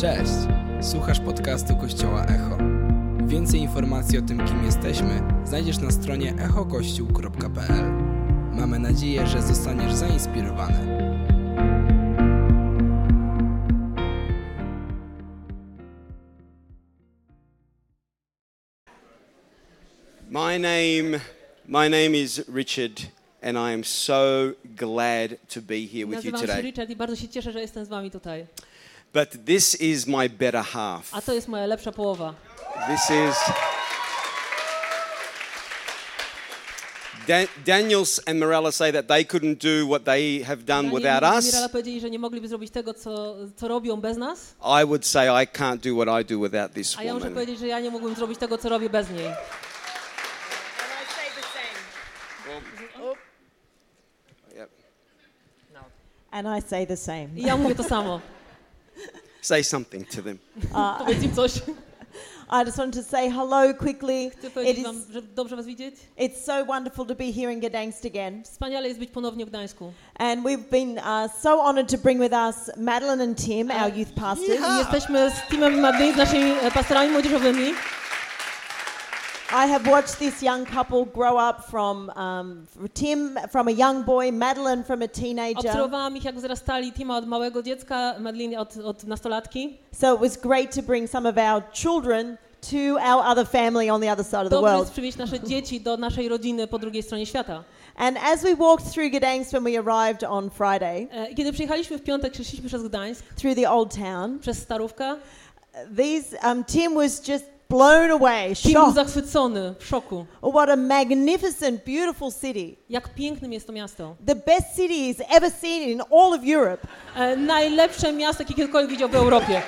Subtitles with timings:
[0.00, 0.32] Cześć!
[0.80, 2.58] Słuchasz podcastu Kościoła Echo.
[3.26, 7.92] Więcej informacji o tym, kim jesteśmy, znajdziesz na stronie echokościół.pl.
[8.52, 10.78] Mamy nadzieję, że zostaniesz zainspirowany.
[20.30, 21.20] My name,
[21.68, 23.00] my name is Richard,
[23.42, 24.22] and I am so
[24.64, 26.62] glad to be here with you Nazywam się today.
[26.62, 28.46] Richard i bardzo się cieszę, że jestem z wami tutaj.
[29.12, 31.14] But this is my better half.
[31.14, 32.34] A to jest moja lepsza połowa.
[32.86, 33.36] This is.
[37.26, 41.36] Dan- Daniels and Morella say that they couldn't do what they have done without i
[41.38, 41.46] us.
[41.46, 44.54] Mirala powiedzieli, że nie mogliby zrobić tego, co, co robią bez nas.
[44.82, 47.34] I would say I can't do what I do without this A ja muszę woman.
[47.34, 49.30] powiedzieć, że ja nie mógłbym zrobić tego, co robię bez niej.
[56.32, 57.28] And I say the same.
[57.36, 58.20] I ja mówię to samo.
[59.42, 60.38] Say something to them.
[60.98, 61.52] Powiedz im coś.
[62.52, 64.30] I just wanted to say hello quickly.
[64.30, 65.94] Chcę powiedzieć is, wam, że dobrze was widzieć.
[66.18, 68.44] it's so wonderful to be here in Gdansk again.
[68.44, 69.92] Wspaniale jest być ponownie w Gdańsku.
[70.18, 74.12] And we've been uh, so honored to bring with us Madeline and Tim, our youth
[74.14, 74.60] pastors.
[74.60, 77.72] I jesteśmy z Timem Madlin, z naszymi e, pastorami młodzieżowymi.
[79.52, 84.30] I have watched this young couple grow up from um, Tim from a young boy,
[84.30, 85.68] Madeline from a teenager.
[85.70, 86.92] Obserwowałam ich, jak wzrastali.
[86.92, 89.78] Tima od małego dziecka, Madlin od, od nastolatki.
[89.92, 92.36] So it was great to bring some of our children
[92.70, 94.90] to our other family on the other side of the Dobrze world.
[94.90, 97.64] przywieźć nasze dzieci do naszej rodziny po drugiej stronie świata.
[97.96, 102.02] And as we walked through Gdansk when we arrived on Friday, E, Kiedy przyjechaliśmy w
[102.02, 105.16] piątek, szliśmy przez Gdańsk, through the old town, przez Starówkę.
[105.96, 108.94] these um, Tim was just blown away, był shocked.
[108.94, 110.26] zachwycony, w szoku.
[110.42, 112.76] Oh, what a magnificent, beautiful city.
[112.88, 114.16] Jak pięknym jest to miasto.
[114.26, 116.86] The best city he's ever seen in all of Europe.
[117.16, 119.62] E, najlepsze miasto, jakie kiedykolwiek widział w Europie.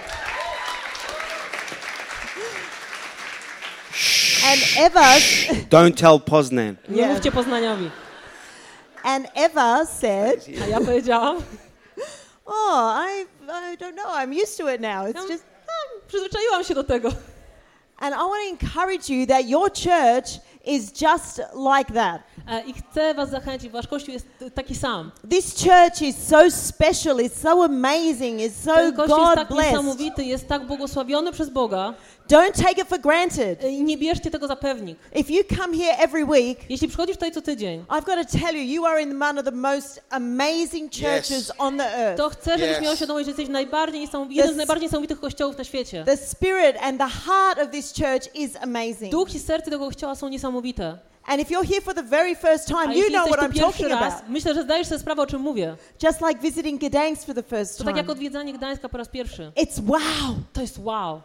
[4.45, 5.15] And Eva,
[5.71, 6.77] Don't tell Poznan.
[6.89, 7.11] Nie Yeah.
[7.13, 7.91] mówcie Poznaniowi.
[9.05, 11.37] and Eva said, A ja powiedziałam,
[12.47, 13.23] "Oh, I,
[13.73, 14.07] I don't know.
[14.13, 15.07] I'm used to it now.
[15.07, 17.09] It's just." "A, przyzwyczaiłam się do tego.
[18.01, 22.23] And I want to encourage you that your church is just like that.
[22.49, 25.11] E, I chcę was zachęcić, wasz kościół jest taki sam.
[25.31, 27.17] This church is so special.
[27.17, 28.41] It's so amazing.
[28.41, 29.73] It's so Ten kościół jest God tak blessed.
[29.73, 31.95] niesamowity, jest tak błogosławiony przez Boga.
[32.33, 33.65] Don't take it for granted.
[33.65, 34.99] I nie bierzcie tego za pewnik.
[35.15, 38.57] If you come here every week, Jeśli przychodzisz tutaj co tydzień, I've got to tell
[38.57, 41.53] you, you are in one of the most amazing churches Yes.
[41.59, 42.17] on the earth.
[42.17, 42.83] to chcę, żebyś Yes.
[42.83, 46.05] miał świadomość, że jesteś najbardziej niesamowity, jeden z najbardziej niesamowitych kościołów na świecie.
[46.05, 49.13] The spirit and the heart of this church is amazing.
[49.13, 50.99] Duch i serce tego kościoła są niesamowite.
[51.27, 53.89] And if you're here for the very first A time, you know what I'm talking
[53.91, 54.29] raz, about.
[54.29, 55.77] myślę, że zdajesz sobie sprawę, o czym mówię.
[56.03, 58.13] Just like visiting Gdansk for the first To tak jak time.
[58.13, 59.53] odwiedzanie Gdańska po raz pierwszy.
[59.57, 60.35] It's wow.
[60.53, 61.21] To jest wow.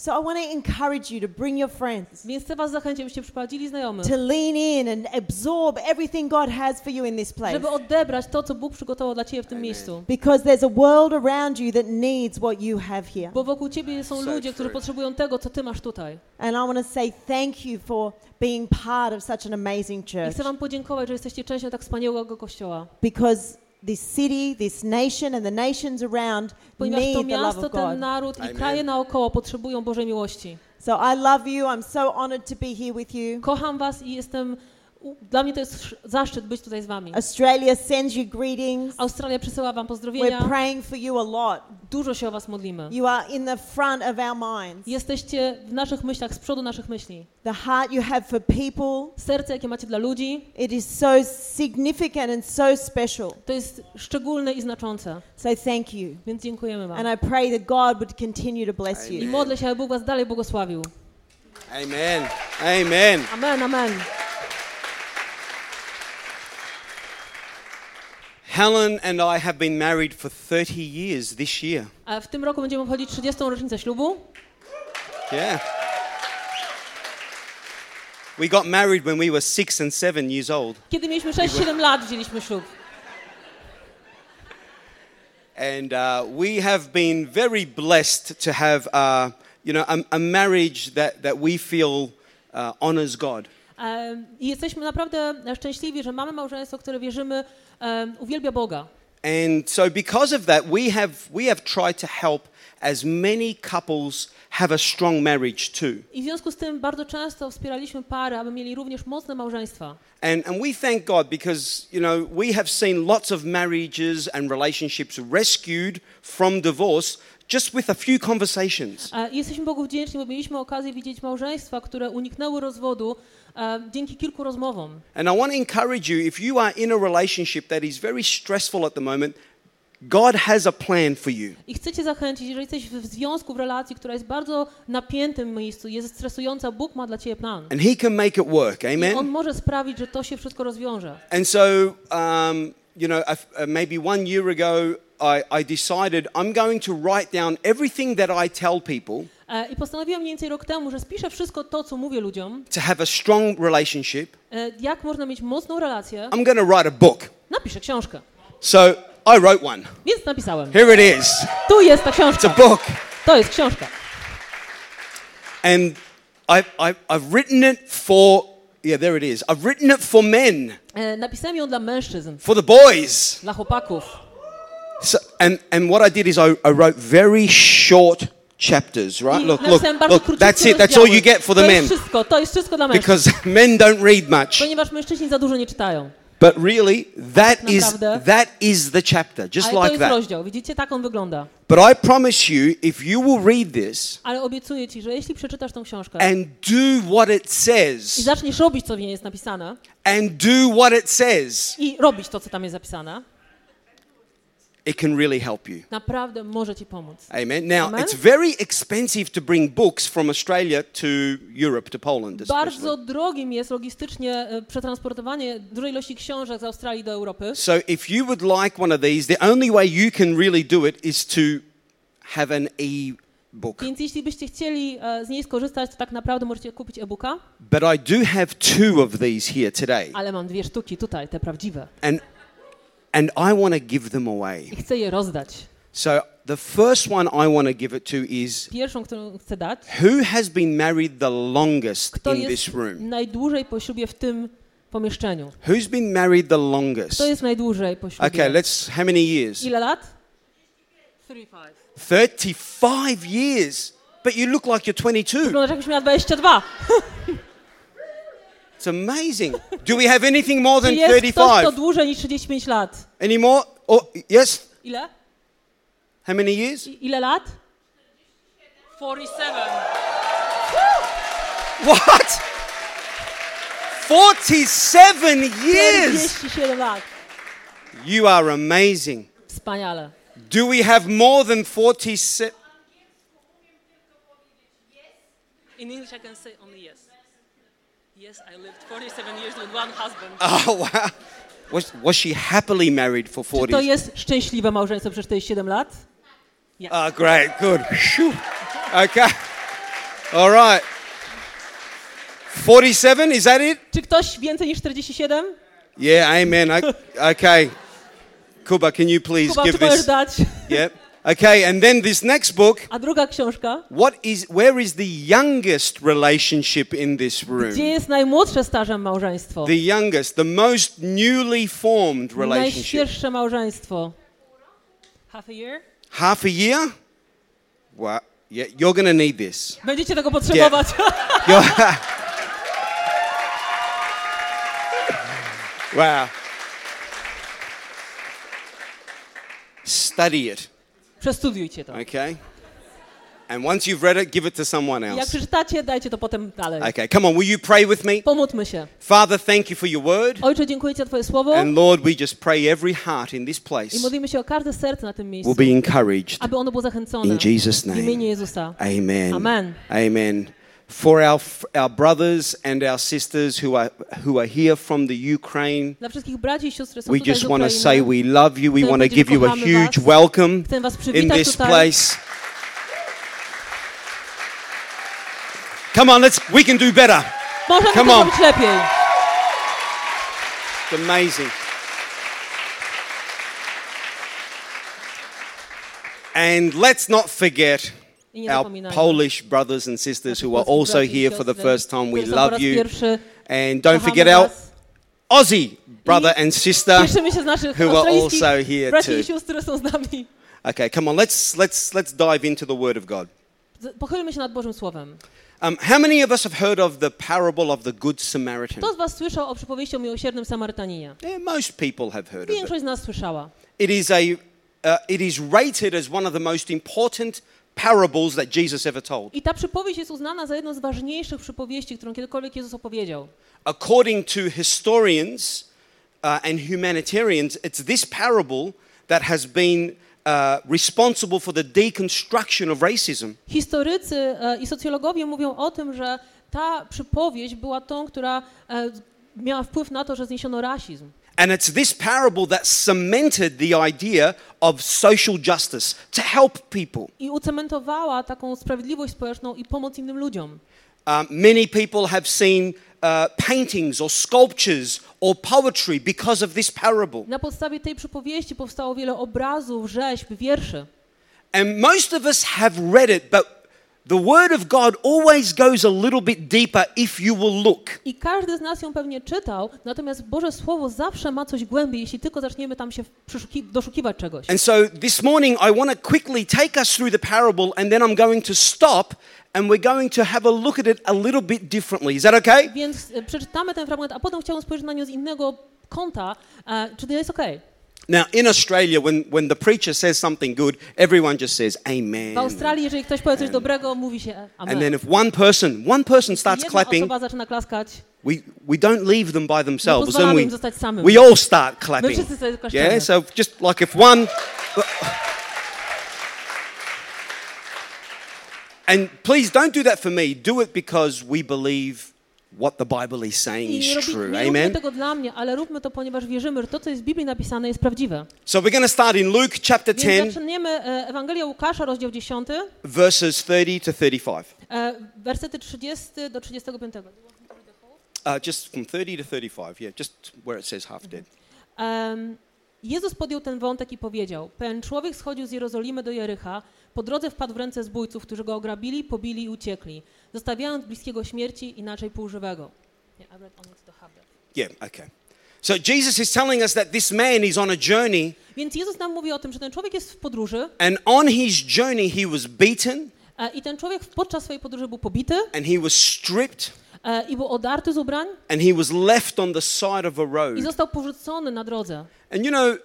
[0.00, 3.22] So I want to encourage you to bring your friends, Więc chcę was zachęcić, abyście
[3.22, 7.52] przyprowadzili znajomych, to lean in and absorb everything God has for you in this place.
[7.52, 10.02] żeby odebrać to, co Bóg przygotował dla ciebie w tym miejscu.
[10.08, 13.30] Because there's a world around you that needs what you have here.
[13.34, 16.18] Bo wokół ciebie są So ludzie, którzy potrzebują tego, co ty masz tutaj.
[16.38, 20.12] And I want to say thank you for being part of such an amazing I
[20.12, 20.34] church.
[20.34, 22.86] chcę wam podziękować, że jesteście częścią tak wspaniałego kościoła.
[23.02, 27.66] Because this city, this nation, and the nations around Ponieważ need to the love miasto,
[27.66, 27.98] of ten God.
[27.98, 28.56] naród i Amen.
[28.56, 30.58] kraje naokoło potrzebują Bożej miłości.
[30.78, 31.66] So I love you.
[31.66, 33.40] I'm so honored to be here with you.
[33.40, 34.56] Kocham was i jestem...
[35.30, 37.14] Dla mnie to jest sz- zaszczyt być tutaj z wami.
[37.14, 38.94] Australia sends you greetings.
[38.98, 40.42] Australia przesyła wam We're pozdrowienia.
[40.48, 41.60] praying for you a lot.
[41.90, 42.88] Dużo się o was modlimy.
[42.92, 44.86] You are in the front of our minds.
[44.86, 47.26] Jesteście w naszych myślach, z przodu naszych myśli.
[47.44, 51.24] The heart you have for people, Serce, jakie macie dla ludzi, it is so
[51.56, 53.30] significant and so special.
[53.46, 55.20] to jest szczególne i znaczące.
[55.36, 56.16] So thank you.
[56.26, 57.06] Więc dziękujemy wam.
[57.06, 59.30] And I pray that God would continue to bless I you.
[59.30, 60.82] modlę się, aby Bóg was dalej błogosławił.
[61.72, 62.22] Amen.
[62.60, 63.20] Amen.
[63.34, 63.90] Amen, amen.
[68.50, 71.86] Helen and I have been married for 30 years this year.
[72.04, 73.40] A w tym roku będziemy obchodzić 30.
[73.40, 74.16] rocznicę ślubu.
[75.32, 75.60] Yeah.
[78.38, 80.76] We got married when we were six and seven years old.
[80.90, 82.64] Kiedy mieliśmy 6-7 lat, wzięliśmy ślub.
[85.56, 89.30] And uh, we have been very blessed to have, uh,
[89.64, 92.08] you know, a, a marriage that, that we feel
[92.52, 93.48] uh, honors God.
[94.40, 97.44] I jesteśmy naprawdę szczęśliwi, że mamy małżeństwo, które wierzymy,
[98.18, 98.86] uwielbia Boga.
[99.22, 102.48] And so because of that, we have, we have tried to help
[102.80, 106.02] as many couples have a strong marriage too.
[106.12, 109.96] I w związku z tym bardzo często wspieraliśmy pary, aby mieli również mocne małżeństwa.
[110.20, 114.50] And, and we thank God because, you know, we have seen lots of marriages and
[114.50, 117.18] relationships rescued from divorce
[117.50, 119.12] just with a few conversations.
[119.12, 123.16] E, jesteśmy Bogu wdzięczni, bo mieliśmy okazję widzieć małżeństwa, które uniknęły rozwodu
[123.56, 125.00] e, dzięki kilku rozmowom.
[125.14, 128.24] And I want to encourage you if you are in a relationship that is very
[128.24, 129.36] stressful at the moment,
[130.02, 131.54] God has a plan for you.
[131.66, 135.88] I chcę cię zachęcić, jeżeli jesteś w związku, w relacji, która jest bardzo napiętym miejscu,
[135.88, 137.66] jest stresująca, Bóg ma dla ciebie plan.
[137.72, 138.84] And He can make it work.
[138.84, 139.26] I On Amen.
[139.26, 141.18] może sprawić, że to się wszystko rozwiąże.
[141.30, 141.60] And so,
[142.12, 147.38] um, you know, uh, maybe one year ago, I, I decided I'm going to write
[147.38, 151.30] down everything that I tell people E, I postanowiłam mniej więcej rok temu, że spiszę
[151.30, 154.36] wszystko to, co mówię ludziom, to have a strong relationship.
[154.52, 156.28] e, jak można mieć mocną relację.
[156.32, 157.30] I'm going to write a book.
[157.50, 158.20] Napiszę książkę.
[158.60, 158.78] So
[159.36, 159.82] I wrote one.
[160.06, 160.72] Więc napisałem.
[160.72, 161.26] Here it is.
[161.68, 162.48] Tu jest ta It's a książka.
[162.48, 162.80] book.
[163.26, 163.86] To jest książka.
[165.62, 165.96] And
[166.48, 168.44] I, I, I've written it for,
[168.82, 169.44] yeah, there it is.
[169.48, 173.38] I've written it for men, E, Napisałem ją dla mężczyzn, for the boys.
[173.42, 174.04] dla chłopaków.
[175.02, 178.20] So, and, and what I did is I, I wrote very short
[178.58, 179.46] chapters, right?
[179.46, 180.76] Look, look, look, that's it.
[180.78, 181.76] That's all you get for the to men.
[181.76, 183.30] jest wszystko, to jest wszystko dla mężczyzn.
[183.30, 184.58] Because men don't read much.
[184.58, 186.10] Ponieważ mężczyźni za dużo nie czytają.
[186.40, 187.04] But really,
[187.34, 188.20] that is, Naprawdę.
[188.24, 190.10] that is the chapter, just Ale to like jest that.
[190.10, 190.44] rozdział.
[190.44, 191.46] Widzicie, tak on wygląda.
[191.68, 195.72] But I promise you, if you will read this Ale obiecuję ci, że jeśli przeczytasz
[195.72, 199.76] tą książkę and do what it i says, zaczniesz robić, co w niej jest napisane
[200.04, 203.22] and do what it says, i robić to, co tam jest zapisane,
[204.90, 205.76] it can really help you.
[205.90, 207.26] naprawdę może ci pomóc.
[207.30, 207.66] Amen.
[207.68, 208.00] Now, Amen.
[208.04, 211.06] it's very expensive to bring books from Australia to
[211.66, 212.64] Europe, to Poland, especially.
[212.70, 217.52] Bardzo drogim jest logistycznie e, przetransportowanie dużej ilości książek z Australii do Europy.
[217.54, 220.86] So, if you would like one of these, the only way you can really do
[220.86, 221.40] it is to
[222.20, 223.82] have an e-book.
[223.82, 227.82] Więc jeśli byście chcieli e, z niej skorzystać, to tak naprawdę możecie kupić e-booka, But
[227.94, 231.86] I do have two of these here today, ale mam dwie sztuki tutaj, te prawdziwe.
[232.02, 232.20] and
[233.12, 234.64] and I want to give them away.
[234.72, 235.48] I chcę je rozdać.
[235.92, 239.78] So, the first one I want to give it to is Pierwszą, którą chcę dać,
[240.02, 243.08] who has been married the longest kto in jest this room?
[243.08, 244.48] najdłużej po ślubie w tym
[244.90, 245.52] pomieszczeniu.
[245.68, 247.14] Who's been married the longest?
[247.14, 248.28] Kto jest najdłużej po ślubie?
[248.28, 248.90] Okay, let's.
[248.90, 249.62] How many years?
[249.62, 250.06] Ile lat?
[251.96, 253.92] 35 years.
[254.24, 255.44] But you look like you're 22.
[255.44, 256.62] Wyglądasz jakbyś miała 22.
[258.80, 259.54] It's amazing.
[259.84, 261.76] Do we have anything more Czy than jest ktoś, kto 35?
[261.76, 262.96] dłużej niż 35 lat?
[263.20, 263.62] Any more?
[263.86, 264.68] Oh, yes.
[264.84, 265.08] Ile?
[266.22, 266.86] How many years?
[266.86, 267.42] I, ile lat?
[268.98, 269.54] 47.
[271.84, 272.40] What?
[274.08, 276.32] 47 years.
[276.32, 277.02] 47 lat.
[278.06, 279.26] You are amazing.
[279.48, 280.10] Wspaniale.
[280.50, 282.52] Do we have more than 47?
[285.78, 287.09] In English I can say only yes.
[288.20, 290.32] Yes, I lived 47 years with one husband.
[290.40, 291.08] Oh, wow.
[291.72, 293.72] Was, was she happily married for Czy 40?
[293.72, 295.96] to jest szczęśliwe małżeństwo przez 47 lat?
[296.90, 297.50] Oh, great.
[297.60, 297.80] Good.
[297.88, 298.34] Phew.
[298.92, 299.28] Okay.
[300.32, 300.84] All right.
[302.62, 303.78] 47, is that it?
[303.94, 305.54] Czy ktoś więcej niż 47?
[305.98, 306.70] Yeah, amen.
[306.70, 307.70] O- Okay.
[308.68, 310.06] Kuba, can you please Kuba, give czy możesz this?
[310.06, 310.28] dać?
[310.68, 310.92] Yeah.
[311.24, 313.82] Okay, and then this next book, A druga książka.
[313.90, 317.70] what is where is the youngest relationship in this room?
[317.72, 319.66] Gdzie jest najmłodsze stażem małżeństwo?
[319.66, 322.74] The youngest, the most newly formed relationship.
[322.74, 324.12] Najświeższe małżeństwo.
[325.28, 325.80] Half a year?
[326.10, 326.88] Half a year?
[327.96, 328.18] Wow.
[328.50, 329.78] Yeah, you're going to need this.
[329.84, 330.86] Będziecie tego potrzebować.
[331.46, 331.94] You're-
[335.96, 336.28] wow.
[339.84, 340.69] Study it,
[341.20, 341.92] Przestudiujcie to.
[341.92, 342.36] okay?
[343.48, 345.28] And once you've read it, give it to someone Jak else.
[345.30, 346.82] przeczytacie, dajcie to potem dalej.
[346.90, 348.22] Okay, come on, will you pray with me?
[348.22, 348.86] Pomódlmy się.
[349.00, 350.38] Father, thank you for your word.
[350.42, 353.60] Ojcze, dziękuję Ci za Twoje słowo And Lord, we just pray every heart in this
[353.60, 356.36] place i modlimy się o każde serce na tym miejscu, will be encouraged.
[356.40, 358.00] aby ono było zachęcone In Jesus' w name.
[358.00, 358.74] imieniu Jezusa.
[358.78, 359.34] Amen.
[359.34, 359.72] Amen.
[359.88, 360.46] Amen.
[360.90, 361.40] For our,
[361.74, 363.90] our brothers and our sisters who are,
[364.24, 367.62] who are here from the Ukraine, Dla wszystkich braci i sióstr są we just want
[367.62, 368.72] to say we love you.
[368.72, 370.06] We want to give you a huge was.
[370.06, 370.64] welcome
[371.14, 371.68] in this tutaj.
[371.68, 372.16] place.
[375.94, 377.24] Come on, let's we can do better.
[377.68, 378.28] Możemy Come on.
[380.92, 381.50] It's amazing.
[386.34, 387.92] And let's not forget
[388.48, 388.92] our.
[388.92, 392.12] Polish brothers and sisters who are also here for the first time.
[392.12, 392.84] We którzy są po love you.
[393.48, 394.50] And don't forget our.
[395.28, 397.00] Aussie brother and sister.
[397.02, 399.12] Cieszymy się z naszych who are also here too.
[399.12, 400.26] i sióstr, które są z nami.
[400.62, 403.28] Okay, come on, let's, let's, let's dive into the Word of God.
[403.98, 405.16] Pochylmy się nad Bożym Słowem.
[405.62, 408.78] Um, how many of us have heard of the parable of the Good Samaritan?
[408.78, 411.14] Kto z was słyszał o przypowieści o miłosiernym Samarytaninie?
[411.22, 412.56] Yeah, most people have heard of it.
[412.56, 413.50] Większość z nas słyszała.
[413.78, 417.42] It is, a, uh, it is rated as one of the most important
[417.82, 419.34] parables that Jesus ever told.
[419.34, 423.28] I ta przypowieść jest uznana za jedną z ważniejszych przypowieści, którą kiedykolwiek Jezus opowiedział.
[423.64, 425.70] According to historians
[426.22, 428.72] uh, and humanitarians, it's this parable
[429.06, 429.92] that has been
[430.26, 433.34] uh, responsible for the deconstruction of racism.
[433.48, 436.18] Historycy e, i socjologowie mówią o tym, że
[436.50, 438.90] ta przypowieść była tą, która e,
[439.36, 441.10] miała wpływ na to, że zniesiono rasizm.
[441.40, 447.06] And it's this parable that cemented the idea of social justice to help people.
[447.18, 450.58] I ucementowała taką sprawiedliwość społeczną i pomoc innym ludziom.
[451.06, 457.24] Um, many people have seen uh, paintings or sculptures or poetry because of this parable.
[457.28, 460.86] Na podstawie tej przypowieści powstało wiele obrazów, rzeźb, wierszy.
[461.52, 463.59] And most of us have read it, but
[464.10, 468.00] the Word of God always goes a little bit deeper if you will look.
[468.04, 472.20] I każdy z nas ją pewnie czytał, natomiast Boże Słowo zawsze ma coś głębiej, jeśli
[472.20, 473.04] tylko zaczniemy tam się
[473.72, 474.50] doszukiwać czegoś.
[474.50, 478.02] And so this morning, I want to quickly take us through the parable, and then
[478.02, 479.14] I'm going to stop
[479.52, 482.14] and we're going to have a look at it a little bit differently.
[482.16, 482.68] Is that okay?
[482.74, 486.36] Więc e, przeczytamy ten fragment, a potem chciałbym spojrzeć na nią z innego kąta.
[486.66, 487.69] E, czy to jest okej?
[488.08, 492.34] Now, in Australia, when, when the preacher says something good, everyone just says amen.
[492.34, 494.74] W Australii, jeżeli ktoś powie coś dobrego, mówi się amen.
[494.74, 497.88] And then if one person, one person starts Jedna clapping, osoba zaczyna klaskać,
[498.24, 498.34] we,
[498.68, 500.06] we don't leave them by themselves.
[500.06, 501.04] pozwalamy Then im we, samym.
[501.04, 502.12] we all start my clapping.
[502.12, 502.88] wszyscy sobie klaszczemy.
[502.88, 504.26] Yeah, so just like if one.
[508.86, 510.34] And please don't do that for me.
[510.34, 512.09] Do it because we believe
[512.52, 514.28] what the Bible is saying is nie, robi, true.
[514.28, 514.72] nie róbmy Amen.
[514.72, 517.68] tego dla mnie, ale róbmy to, ponieważ wierzymy, że to, co jest w Biblii napisane,
[517.68, 518.26] jest prawdziwe.
[518.44, 522.10] So we're going to start in Luke chapter Więc 10, zaczniemy e, Ewangelię Łukasza, rozdział
[522.10, 522.48] 10,
[522.84, 524.46] verses 30 to 35.
[524.70, 527.06] e, wersety 30 do 35.
[528.26, 531.24] Uh, just from 30 to 35, yeah, just where it says half dead.
[532.82, 536.62] Jezus podjął ten wątek i powiedział: Pewien człowiek schodził z Jerozolimy do Jericha,
[536.94, 540.02] po drodze wpadł w ręce zbójców, którzy go ograbili, pobili i uciekli,
[540.34, 542.70] zostawiając bliskiego śmierci, inaczej półżywego.
[543.18, 543.62] Yeah, I read to
[544.86, 545.10] okay.
[545.62, 549.12] So Jesus is telling us that this man is on a journey, Więc Jezus nam
[549.12, 552.46] mówi o tym, że ten człowiek jest w podróży and on his journey, he was
[552.46, 556.72] beaten e, i ten człowiek podczas swojej podróży był pobity and he was stripped
[557.04, 560.22] e, i był odarty z ubrań and he was left on the side of a
[560.22, 560.62] i road.
[560.62, 562.04] został porzucony na drodze.
[562.30, 562.78] And you know,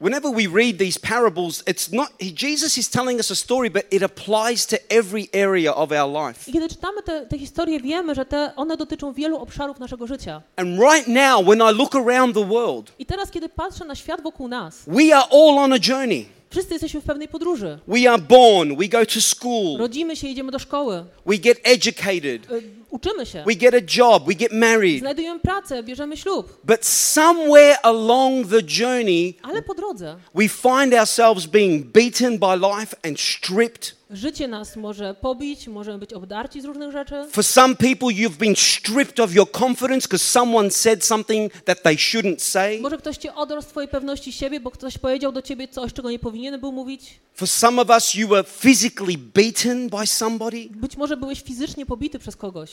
[0.00, 4.02] whenever we read these parables, it's not Jesus is telling us a story, but it
[4.02, 6.48] applies to every area of our life.
[6.48, 10.42] I kiedy czytamy te, te historie, wiemy, że te, one dotyczą wielu obszarów naszego życia.
[10.56, 14.20] And right now, when I look around the world, I teraz, kiedy patrzę na świat
[14.22, 16.26] wokół nas, we are all on a journey.
[16.50, 17.78] wszyscy jesteśmy w pewnej podróży.
[17.88, 22.46] We are born, we go to school, Rodzimy się, idziemy do szkoły, we get educated,
[22.90, 25.00] uczymy się, we get a job, we get married.
[25.00, 31.46] znajdujemy pracę, bierzemy ślub, But somewhere along the journey, ale po drodze we find ourselves
[31.46, 33.99] being beaten by life and stripped.
[34.10, 37.24] Życie nas może pobić, możemy być obdarci z różnych rzeczy.
[37.30, 41.96] For some people, you've been stripped of your confidence because someone said something that they
[41.96, 42.80] shouldn't say.
[42.80, 46.10] Może ktoś cię odrosł z twojej pewności siebie, bo ktoś powiedział do ciebie coś, czego
[46.10, 47.20] nie powinien był mówić.
[47.34, 50.68] For some of us, you were physically beaten by somebody.
[50.70, 52.70] Być może byłeś fizycznie pobity przez kogoś.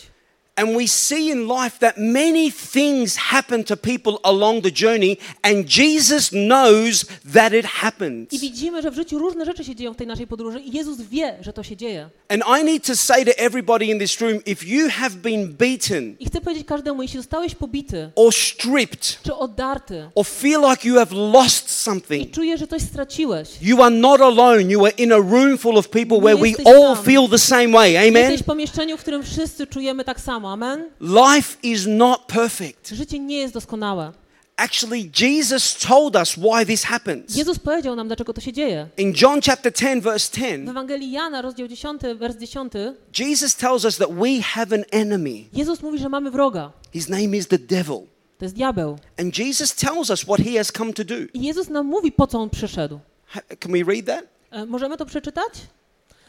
[0.58, 5.78] And we see in life that many things happen to people along the journey, and
[5.78, 8.34] Jesus knows that it happens.
[8.34, 11.02] I widzimy, że w życiu różne rzeczy się dzieją w tej naszej podróży i Jezus
[11.02, 12.10] wie, że to się dzieje.
[12.30, 16.16] And I need to say to everybody in this room if you have been beaten
[16.20, 20.96] I chcę powiedzieć każdemu, jeśli zostałeś pobity or stripped czy oddarty or feel like you
[20.96, 24.62] have lost i something, czujesz, że coś straciłeś, you are not alone.
[24.62, 27.98] You are in a room full of people where we all feel the same way.
[27.98, 28.16] Amen?
[28.16, 30.47] jesteś w pomieszczeniu, w którym wszyscy czujemy tak samo.
[30.48, 30.89] Amen?
[31.00, 32.89] Life is not perfect.
[32.89, 34.12] Życie nie jest doskonałe.
[34.60, 37.36] Actually, Jesus told us why this happens.
[37.36, 38.88] Jezus powiedział nam, dlaczego to się dzieje.
[38.98, 42.74] In John chapter 10, verse W 10, Ewangelii Jana, rozdział 10, wers 10,
[43.20, 45.44] Jesus tells us that we have an enemy.
[45.54, 46.72] Jezus mówi, że mamy wroga.
[46.94, 48.00] His name is the devil.
[48.38, 48.98] To jest diabeł.
[49.20, 51.16] And Jesus tells us what he has come to do.
[51.34, 53.00] I Jezus nam mówi, po co on przyszedł.
[53.60, 54.25] Can we read that?
[54.51, 55.54] E, możemy to przeczytać?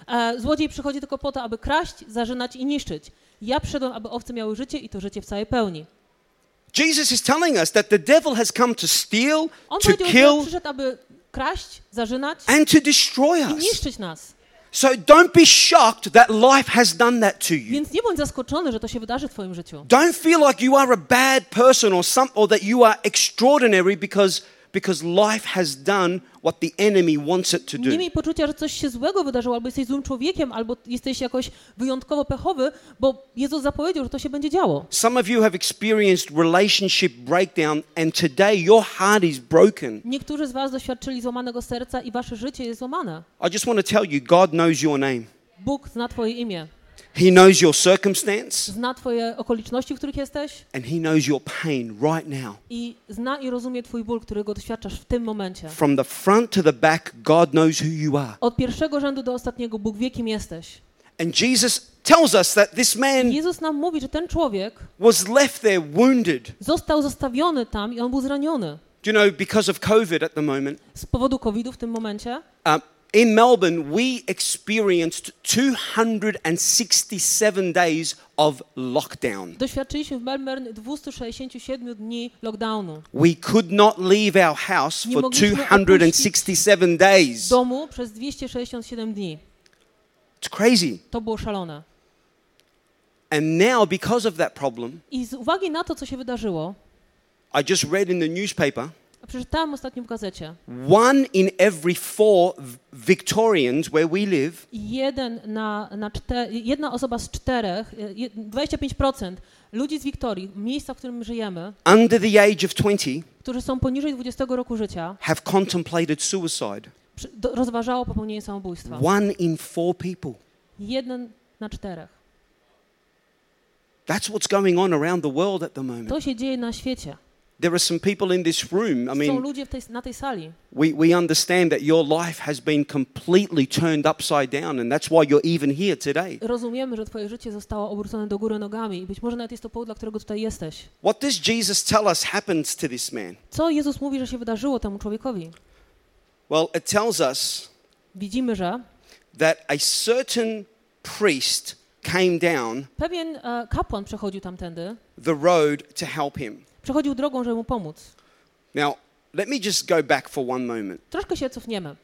[0.08, 3.04] E, złodziej przychodzi tylko po to, aby kraść, zarzynać i niszczyć.
[3.42, 5.84] Ja przyszedłem, aby owce miały życie i to życie w całej pełni.
[6.78, 10.68] Jesus is telling us that the devil has come to steal, On to kill, przyszedł,
[10.68, 10.98] aby
[11.32, 13.62] kraść, zarzynać and to destroy i us.
[13.62, 14.34] niszczyć nas.
[14.72, 17.70] So don't be shocked that life has done that to you.
[17.70, 19.84] Więc nie bądź zaskoczony, że to się wydarzy w twoim życiu.
[19.88, 23.96] Don't feel like you are a bad person or some or that you are extraordinary
[23.96, 27.90] because because life has done what the enemy wants it to do.
[27.90, 31.50] Nie miej poczucia, że coś się złego wydarzyło, albo jesteś złym człowiekiem, albo jesteś jakoś
[31.76, 34.86] wyjątkowo pechowy, bo Jezus zapowiedział, że to się będzie działo.
[34.90, 40.00] Some of you have experienced relationship breakdown and today your heart is broken.
[40.04, 43.22] Niektórzy z was doświadczyli złamanego serca i wasze życie jest złamane.
[43.48, 45.20] I just want to tell you God knows your name.
[45.58, 46.66] Bóg zna twoje imię,
[47.18, 51.96] He knows your circumstance zna twoje okoliczności, w których jesteś and he knows your pain
[52.02, 52.56] right now.
[52.70, 55.68] i zna i rozumie twój ból, którego doświadczasz w tym momencie.
[55.68, 58.32] From the front to the back, God knows who you are.
[58.40, 60.80] Od pierwszego rzędu do ostatniego Bóg wie, kim jesteś.
[61.20, 65.62] And Jesus tells us that this man Jezus nam mówi, że ten człowiek was left
[65.62, 66.52] there wounded.
[66.60, 68.78] został zostawiony tam i on był zraniony.
[69.04, 72.42] Do you know, because of COVID at the moment, Z powodu COVID-u w tym momencie
[72.66, 72.80] um,
[73.12, 79.54] in Melbourne, we experienced 267 days of lockdown.
[79.58, 83.02] doświadczyliśmy w Melbourne 267 dni lockdownu.
[83.14, 87.48] We could not leave our house Nie for mogliśmy 267 days.
[87.48, 89.38] Domu przez 267 dni.
[90.40, 90.98] It's crazy.
[91.10, 91.82] To było szalone.
[93.30, 96.74] And now, because of that problem, I z uwagi na to, co się wydarzyło,
[97.54, 98.88] I just read in the newspaper
[99.26, 100.54] przeczytałem ostatnio w gazecie,
[100.90, 102.54] one in every four
[102.92, 109.32] Victorians where we live jeden na, na czte, jedna osoba z czterech, e, je- 25%
[109.72, 113.10] ludzi z Wiktorii, miejsca, w którym żyjemy, under the age of 20
[113.42, 116.90] którzy są poniżej 20 roku życia, have contemplated suicide.
[117.16, 118.98] przy- do, rozważało popełnienie samobójstwa.
[119.04, 120.32] One in four people.
[120.78, 121.28] Jeden
[121.60, 122.08] na czterech.
[124.06, 126.08] That's what's going on around the world at the moment.
[126.08, 127.16] To się dzieje na świecie.
[127.60, 129.04] There are some people in this room.
[129.04, 130.52] I Są mean, ludzie w tej, na tej sali.
[130.72, 135.26] we, we understand that your life has been completely turned upside down, and that's why
[135.26, 136.38] you're even here today.
[136.40, 139.70] Rozumiemy, że twoje życie zostało obrócone do góry nogami i być może nawet jest to
[139.70, 140.84] powód, dla którego tutaj jesteś.
[141.02, 143.34] What does Jesus tell us happens to this man?
[143.50, 145.50] Co Jezus mówi, że się wydarzyło temu człowiekowi?
[146.50, 147.70] Well, it tells us
[148.14, 148.80] Widzimy, że
[149.38, 150.64] that a certain
[151.18, 156.64] priest came down pewien e, kapłan przechodził tamtędy, the road to help him.
[156.88, 157.96] Przechodził drogą, żeby mu pomóc.
[158.74, 158.94] Now,
[159.34, 161.00] let me just go back for one moment.
[161.10, 161.96] Troszkę się cofniemy.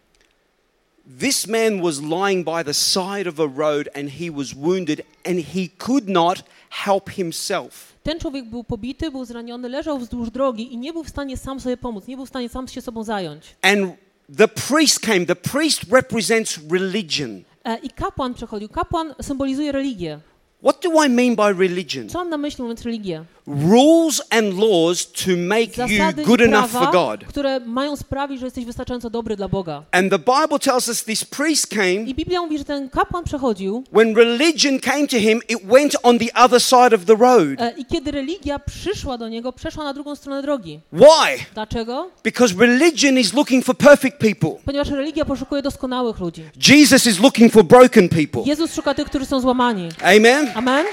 [1.21, 5.39] This man was lying by the side of a road and he was wounded and
[5.55, 7.93] he could not help himself.
[8.03, 11.61] Ten człowiek był pobity, był zraniony, leżał wzdłuż drogi i nie był w stanie sam
[11.61, 13.57] sobie pomóc, nie był w stanie sam się sobą zająć.
[13.63, 13.93] And
[14.39, 15.27] the priest came.
[15.27, 17.43] The priest represents religion.
[17.65, 18.69] E, I kapłan przechodził.
[18.69, 20.21] Kapłan symbolizuje religię.
[20.65, 22.09] What do I mean by religion?
[22.09, 23.25] Co mam na myśli mówiąc religię?
[23.47, 27.25] Rules and laws to make you Zasady good i enough for prawa, God.
[27.29, 29.83] które mają sprawić, że jesteś wystarczająco dobry dla Boga.
[29.93, 31.93] And the Bible tells us this priest came.
[31.93, 36.19] I Biblia mówi, że ten kapłan przechodził When religion came to him, it went on
[36.19, 37.61] the other side of the road.
[37.61, 40.81] e, i kiedy religia przyszła do niego, przeszła na drugą stronę drogi.
[40.93, 41.45] Why?
[41.55, 42.11] Dlaczego?
[42.25, 44.63] Because religion is looking for perfect people.
[44.65, 46.43] Ponieważ religia poszukuje doskonałych ludzi.
[46.69, 48.43] Jesus is looking for broken people.
[48.47, 49.89] Jezus szuka tych, którzy są złamani.
[50.03, 50.54] Amen?
[50.57, 50.87] Amen?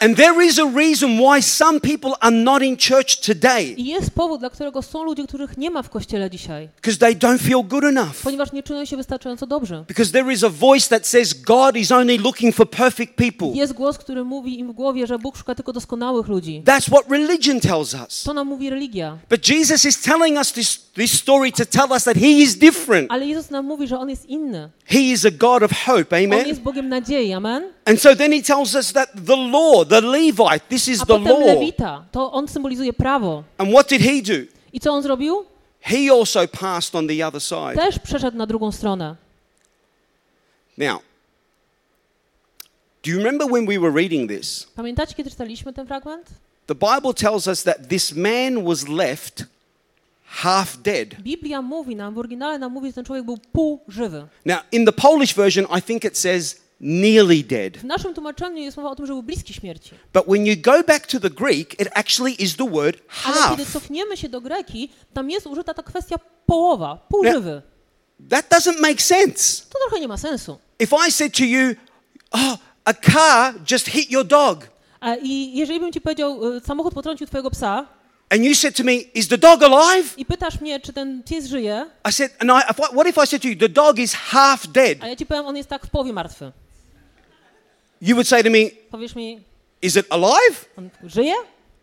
[0.00, 4.10] And there is a reason why some people are not in church today I jest
[4.10, 6.68] powód, dla którego są ludzie, których nie ma w kościele dzisiaj.
[6.76, 8.16] because they don't feel good enough.
[8.22, 9.84] Ponieważ nie czują się wystarczająco dobrze.
[9.88, 13.48] Because there is a voice that says God is only looking for perfect people.
[13.54, 16.62] Jest głos, który mówi im w głowie, że Bóg szuka tylko doskonałych ludzi.
[16.64, 18.22] That's what religion tells us.
[18.22, 19.18] To nam mówi religia.
[19.30, 23.10] But Jesus is telling us this, this story to tell us that He is different.
[23.10, 24.70] Ale Jezus nam mówi, że On jest inny.
[24.84, 26.16] He is a God of hope.
[26.16, 26.48] On Amen?
[26.48, 27.32] jest Bogiem nadziei.
[27.32, 27.75] Amen?
[27.86, 31.14] And so then He tells us that the law, the Levite, this is A the
[31.14, 31.54] potem law.
[31.54, 32.04] Lewita.
[32.12, 33.44] To On symbolizuje prawo.
[33.58, 34.46] And what did He do?
[34.72, 35.46] I co On zrobił?
[35.80, 37.74] He also passed on the other side.
[37.74, 39.16] Też przeszedł na drugą stronę.
[40.78, 41.00] Now,
[43.04, 44.66] do you remember when we were reading this?
[44.74, 46.26] Pamiętacie, kiedy czytaliśmy ten fragment?
[46.66, 49.44] The Bible tells us that this man was left
[50.24, 51.14] half dead.
[51.20, 54.26] Biblia mówi nam, w oryginale nam mówi, że ten człowiek był pół żywy.
[54.44, 57.76] Now, in the Polish version, I think it says nearly dead.
[57.78, 59.90] W naszym tłumaczeniu jest mowa o tym, że był bliski śmierci.
[60.14, 63.64] But when you go back to the Greek, it actually is the word Ale kiedy
[63.64, 63.72] half.
[63.72, 67.62] cofniemy się do Greki, tam jest użyta ta kwestia połowa, pół żywy.
[68.30, 69.62] That doesn't make sense.
[69.70, 70.58] To trochę nie ma sensu.
[70.78, 71.74] If I said to you,
[72.30, 74.68] oh, a car just hit your dog,
[75.00, 77.86] A I jeżeli bym ci powiedział, y, samochód potrącił twojego psa
[78.30, 80.18] and you said to me, is the dog alive?
[80.18, 83.42] i pytasz mnie, czy ten pies żyje, I said, and I- what if I said
[83.42, 84.98] to you, the dog is half dead?
[85.02, 86.52] a ja ci powiem, on jest tak w połowie martwy.
[88.00, 89.40] You would say to me, Powiesz mi,
[89.82, 91.34] is it alive on żyje,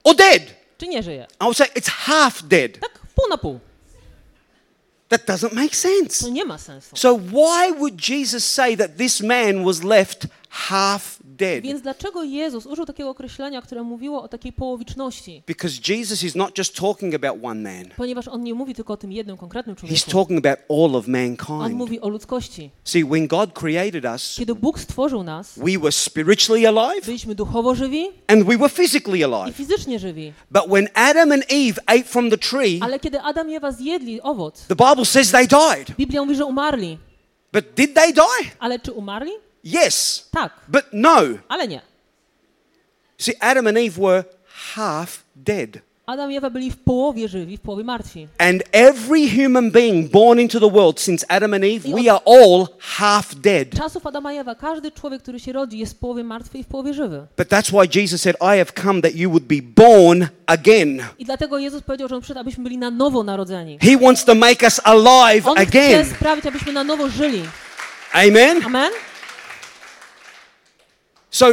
[0.04, 0.42] or dead?
[0.78, 1.28] czy nie żyje?
[1.42, 2.80] I would say, it's half dead.
[2.80, 3.60] Tak pół na pół.
[5.10, 6.26] That doesn't make sense.
[6.26, 6.96] To nie ma sensu.
[6.96, 11.62] So, why would Jesus say that this man was left half dead?
[11.64, 15.44] Więc dlaczego Jezus użył takiego określenia, które mówiło o takiej połowiczności?
[15.48, 18.98] Because Jesus is not just talking about one man, Ponieważ on nie mówi tylko o
[18.98, 20.12] tym jednym konkretnym he's człowieku.
[20.12, 21.78] talking about all of On mankind.
[21.78, 22.70] mówi o ludzkości.
[22.84, 27.76] See, when God created us, Kiedy Bóg stworzył nas, we were spiritually alive byliśmy duchowo
[27.76, 29.58] żywi and we were physically i alive.
[29.58, 30.34] fizycznie żywi.
[30.52, 34.22] But when Adam and Eve ate from the tree, Ale kiedy Adam i Ewa zjedli
[34.22, 35.96] owoc, the Bible says they died.
[35.98, 36.98] Biblia mówi, że umarli.
[37.54, 38.52] But did they die?
[38.60, 39.32] Ale czy umarli?
[39.64, 41.18] Yes, Tak, but no.
[41.50, 41.82] ale nie.
[43.18, 44.24] See, Adam and Eve were
[44.76, 45.70] half dead.
[46.06, 48.28] Adam i Ewa byli w połowie żywi, w połowie martwi.
[48.38, 52.68] And every human being born into the world since Adam and Eve, we are all
[52.80, 53.68] half dead.
[53.78, 56.68] Czasów Adama i Ewa, każdy człowiek, który się rodzi, jest w połowie martwy i w
[56.68, 57.28] połowie żywy.
[57.38, 61.04] But that's why Jesus said, I have come that you would be born again.
[61.20, 63.78] I dlatego Jezus powiedział, że on przyszedł, abyśmy byli na nowo narodzeni.
[63.82, 66.06] He wants to make us alive On chce again.
[66.06, 67.44] sprawić, abyśmy na nowo żyli.
[68.14, 68.66] Amen.
[68.66, 68.92] Amen?
[71.34, 71.46] So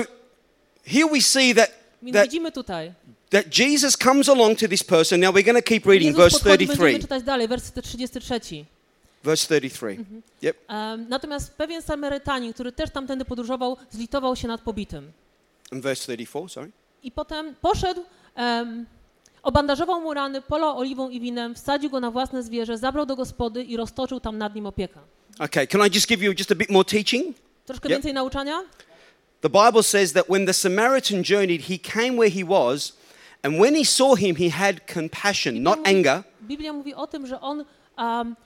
[0.84, 1.70] here we see that,
[2.12, 2.92] that, widzimy tutaj.
[3.30, 5.20] that Jesus comes along to this person.
[5.20, 7.00] Now we're going to keep reading Jezus verse podchodzi, będziemy 33.
[7.00, 8.40] czytać dalej, werset 33.
[9.24, 9.96] Verse 33.
[10.42, 10.56] Yep.
[10.68, 15.12] Um, natomiast pewien Samarytanin, który też tamtędy podróżował, zlitował się nad pobitym.
[15.72, 16.70] And verse 34, sorry.
[17.02, 18.04] I potem poszedł,
[18.36, 18.86] um,
[19.42, 23.62] obandażował mu rany, polał oliwą i winem, wsadził go na własne zwierzę, zabrał do gospody
[23.62, 25.00] i roztoczył tam nad nim opiekę.
[25.38, 27.36] Okay, can I just give you just a bit more teaching?
[27.66, 27.92] Troszkę Yep.
[27.92, 28.62] więcej nauczania?
[29.40, 32.92] The Bible says that when the Samaritan journeyed, he came where he was,
[33.42, 36.22] and when he saw him, he had compassion, not mówi- anger.
[36.42, 37.64] Biblia mówi o tym, że on
[37.98, 38.36] um,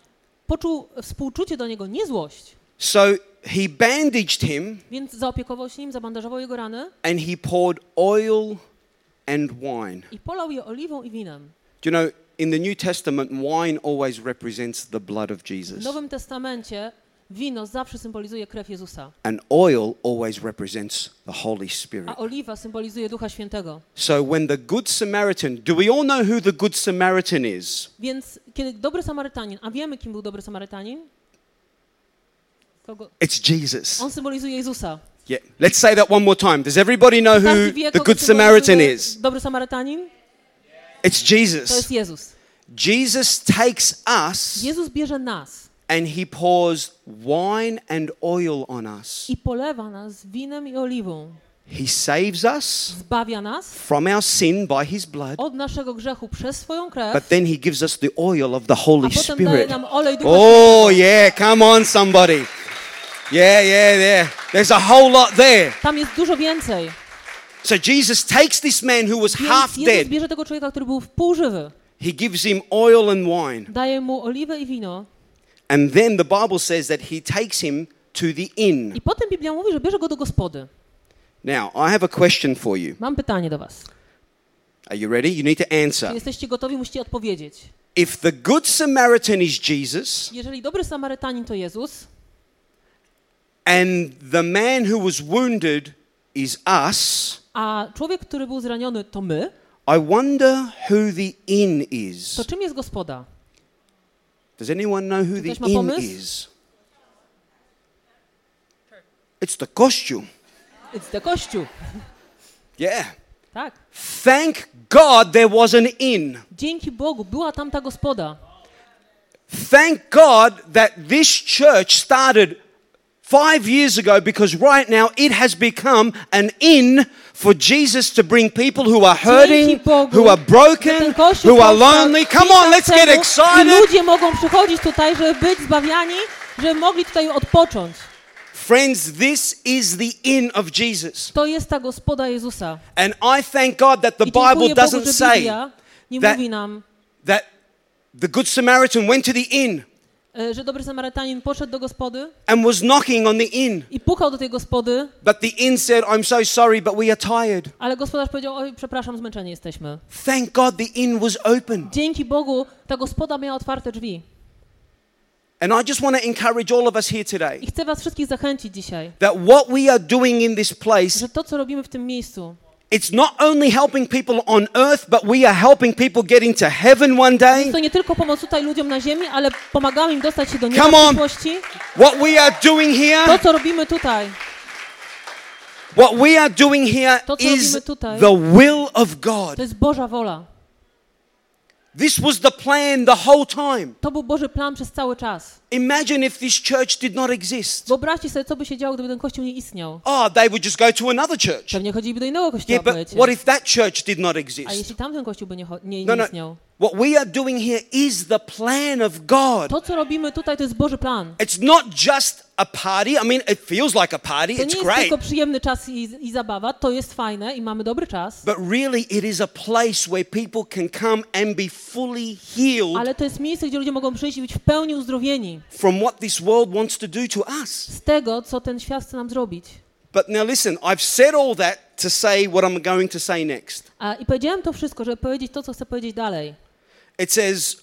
[0.47, 2.57] poczuł współczucie do niego, nie złość.
[2.79, 3.01] So
[3.43, 8.57] he bandaged him Więc zaopiekował się nim, zabandażował jego rany and he poured oil
[9.27, 10.03] and wine.
[10.13, 11.49] i polał je oliwą i winem.
[11.83, 15.79] Do you know, in the New Testament, wine always represents the blood of Jesus.
[15.79, 16.93] W Nowym Testamencie
[17.31, 22.09] wino zawsze symbolizuje krew Jezusa, and oil always represents the Holy Spirit.
[22.09, 23.81] a oliwa symbolizuje Ducha Świętego.
[23.95, 27.91] So when the Good Samaritan, do we all know who the Good Samaritan is?
[27.99, 31.01] Więc kiedy dobry Samarytanin, a wiemy kim był dobry Samarytanin?
[32.87, 33.11] Kogo?
[33.21, 34.01] It's Jesus.
[34.01, 34.99] On symbolizuje Jezusa.
[35.29, 35.43] Yeah.
[35.59, 36.63] Let's say that one more time.
[36.63, 39.17] Does everybody know who wie, the Good Samaritan is?
[39.21, 40.09] Dobry Samarytanin?
[41.05, 41.71] It's To Jesus.
[41.71, 42.33] jest Jezus.
[42.77, 49.27] Jesus takes us Jezus bierze nas and he pours wine and oil on us.
[49.31, 51.29] i polewa nas winem i oliwą.
[51.67, 56.57] He saves us Zbawia nas from our sin by his blood, od naszego grzechu przez
[56.57, 59.71] swoją krew, but then he gives us the oil of the Holy potem daje Spirit.
[59.71, 62.45] nam olej Ducha Oh, yeah, come on, somebody.
[63.33, 64.29] Yeah, yeah, yeah.
[64.53, 65.73] There's a whole lot there.
[65.83, 66.91] Tam jest dużo więcej.
[67.63, 70.87] So Jesus takes this man who was half Więc Jezus dead, bierze tego człowieka, który
[70.87, 71.71] był w pół żywy,
[72.01, 75.05] he gives him oil and wine, daje mu oliwę i wino
[75.69, 78.97] and then the Bible says that he takes him to the inn.
[78.97, 80.67] i potem Biblia mówi, że bierze go do gospody.
[81.45, 82.95] Now, I have a question for you.
[83.01, 83.85] Mam pytanie do was.
[84.91, 85.29] Are you ready?
[85.29, 86.15] You need to Czy answer.
[86.15, 86.77] jesteście gotowi?
[86.77, 87.55] Musicie odpowiedzieć.
[87.97, 92.07] If the Good Samaritan is Jesus, Jeżeli dobry Samarytanin to Jezus,
[93.65, 95.93] and the man who was wounded
[96.35, 99.51] is us, a człowiek, który był zraniony to my,
[99.87, 100.57] I wonder
[100.91, 102.35] who the inn is.
[102.35, 103.25] to czym jest gospoda?
[104.59, 106.49] Does anyone know who the inn is?
[109.41, 110.27] It's the costume.
[110.93, 111.67] It's the kościół.
[112.79, 113.07] Yeah.
[113.53, 113.75] Tak.
[114.25, 116.39] Thank God there was an inn.
[116.53, 118.37] Dzięki Bogu była tam ta gospoda.
[119.71, 122.64] Thank God that this church started
[123.35, 128.51] five years ago because right now it has become an inn for Jesus to bring
[128.51, 129.81] people who are hurting,
[130.13, 132.25] who are broken, who are lonely.
[132.27, 133.67] Come on, let's get excited.
[133.81, 136.15] ludzie mogą przychodzić tutaj, żeby być zbawiani,
[136.59, 137.97] żeby mogli tutaj odpocząć.
[138.53, 141.33] Friends, this is the inn of Jesus.
[141.35, 142.79] To jest ta gospoda Jezusa.
[142.97, 145.45] And I thank God that the Bible doesn't say
[146.21, 146.39] that-
[147.27, 147.45] that
[148.21, 149.85] the Good Samaritan went to the inn
[150.53, 153.83] że dobry Samarytanin poszedł do gospody and was knocking on the inn.
[153.91, 157.17] i pukał do tej gospody, But the inn said, I'm so sorry, but we are
[157.17, 157.69] tired.
[157.79, 159.99] ale gospodarz powiedział, oj, przepraszam, zmęczeni jesteśmy.
[160.25, 161.89] Thank God the inn was open.
[161.93, 164.23] Dzięki Bogu ta gospoda miała otwarte drzwi.
[165.61, 168.27] And I just want to encourage all of us here today I chcę was wszystkich
[168.27, 171.89] zachęcić dzisiaj, that what we are doing in this place, że to, co robimy w
[171.89, 172.55] tym miejscu,
[172.95, 177.21] it's not only helping people on earth, but we are helping people get into heaven
[177.21, 177.73] one day.
[177.73, 180.85] to nie tylko pomoc tutaj ludziom na ziemi, ale pomagamy im dostać się do nieba
[180.85, 181.17] Come on.
[181.17, 181.57] przyszłości.
[181.97, 184.27] What we are doing To, here, co robimy tutaj,
[185.97, 189.57] what we are doing here To, co is robimy tutaj, the will of God.
[189.57, 190.54] to jest Boża wola.
[191.99, 193.95] This was the plan the whole time.
[194.01, 195.61] To był Boży plan przez cały czas.
[195.71, 197.89] Imagine if this church did not exist.
[197.89, 200.01] Wyobraźcie sobie, co by się działo, gdyby ten kościół nie istniał.
[200.05, 201.71] Oh, they would just go to another church.
[201.73, 203.17] Pewnie chodziliby do innego kościoła, Yeah, but powiecie.
[203.17, 204.71] what if that church did not A exist?
[204.77, 206.25] jeśli tamten kościół by nie, cho- nie, No, nie no.
[206.25, 206.57] istniał?
[206.81, 209.71] What we are doing here is the plan of God.
[209.71, 211.35] To, co robimy tutaj, to jest Boży plan.
[211.39, 213.11] It's not just a party.
[213.11, 214.55] I mean, it feels like a party.
[214.55, 215.01] To nie It's jest great.
[215.01, 219.01] tylko przyjemny czas i, i zabawa, to jest fajne i mamy dobry czas, But really,
[219.01, 223.41] it is a place where people can come and be fully healed ale to jest
[223.41, 226.99] miejsce, gdzie ludzie mogą przyjść i być w pełni uzdrowieni from what this world wants
[226.99, 227.71] to do to us.
[227.71, 229.65] z tego, co ten świat chce nam zrobić.
[230.13, 233.91] But now listen, I've said all that to say what I'm going to say next.
[233.99, 236.55] A, I powiedziałem to wszystko, żeby powiedzieć to, co chcę powiedzieć dalej.
[237.19, 237.77] It says,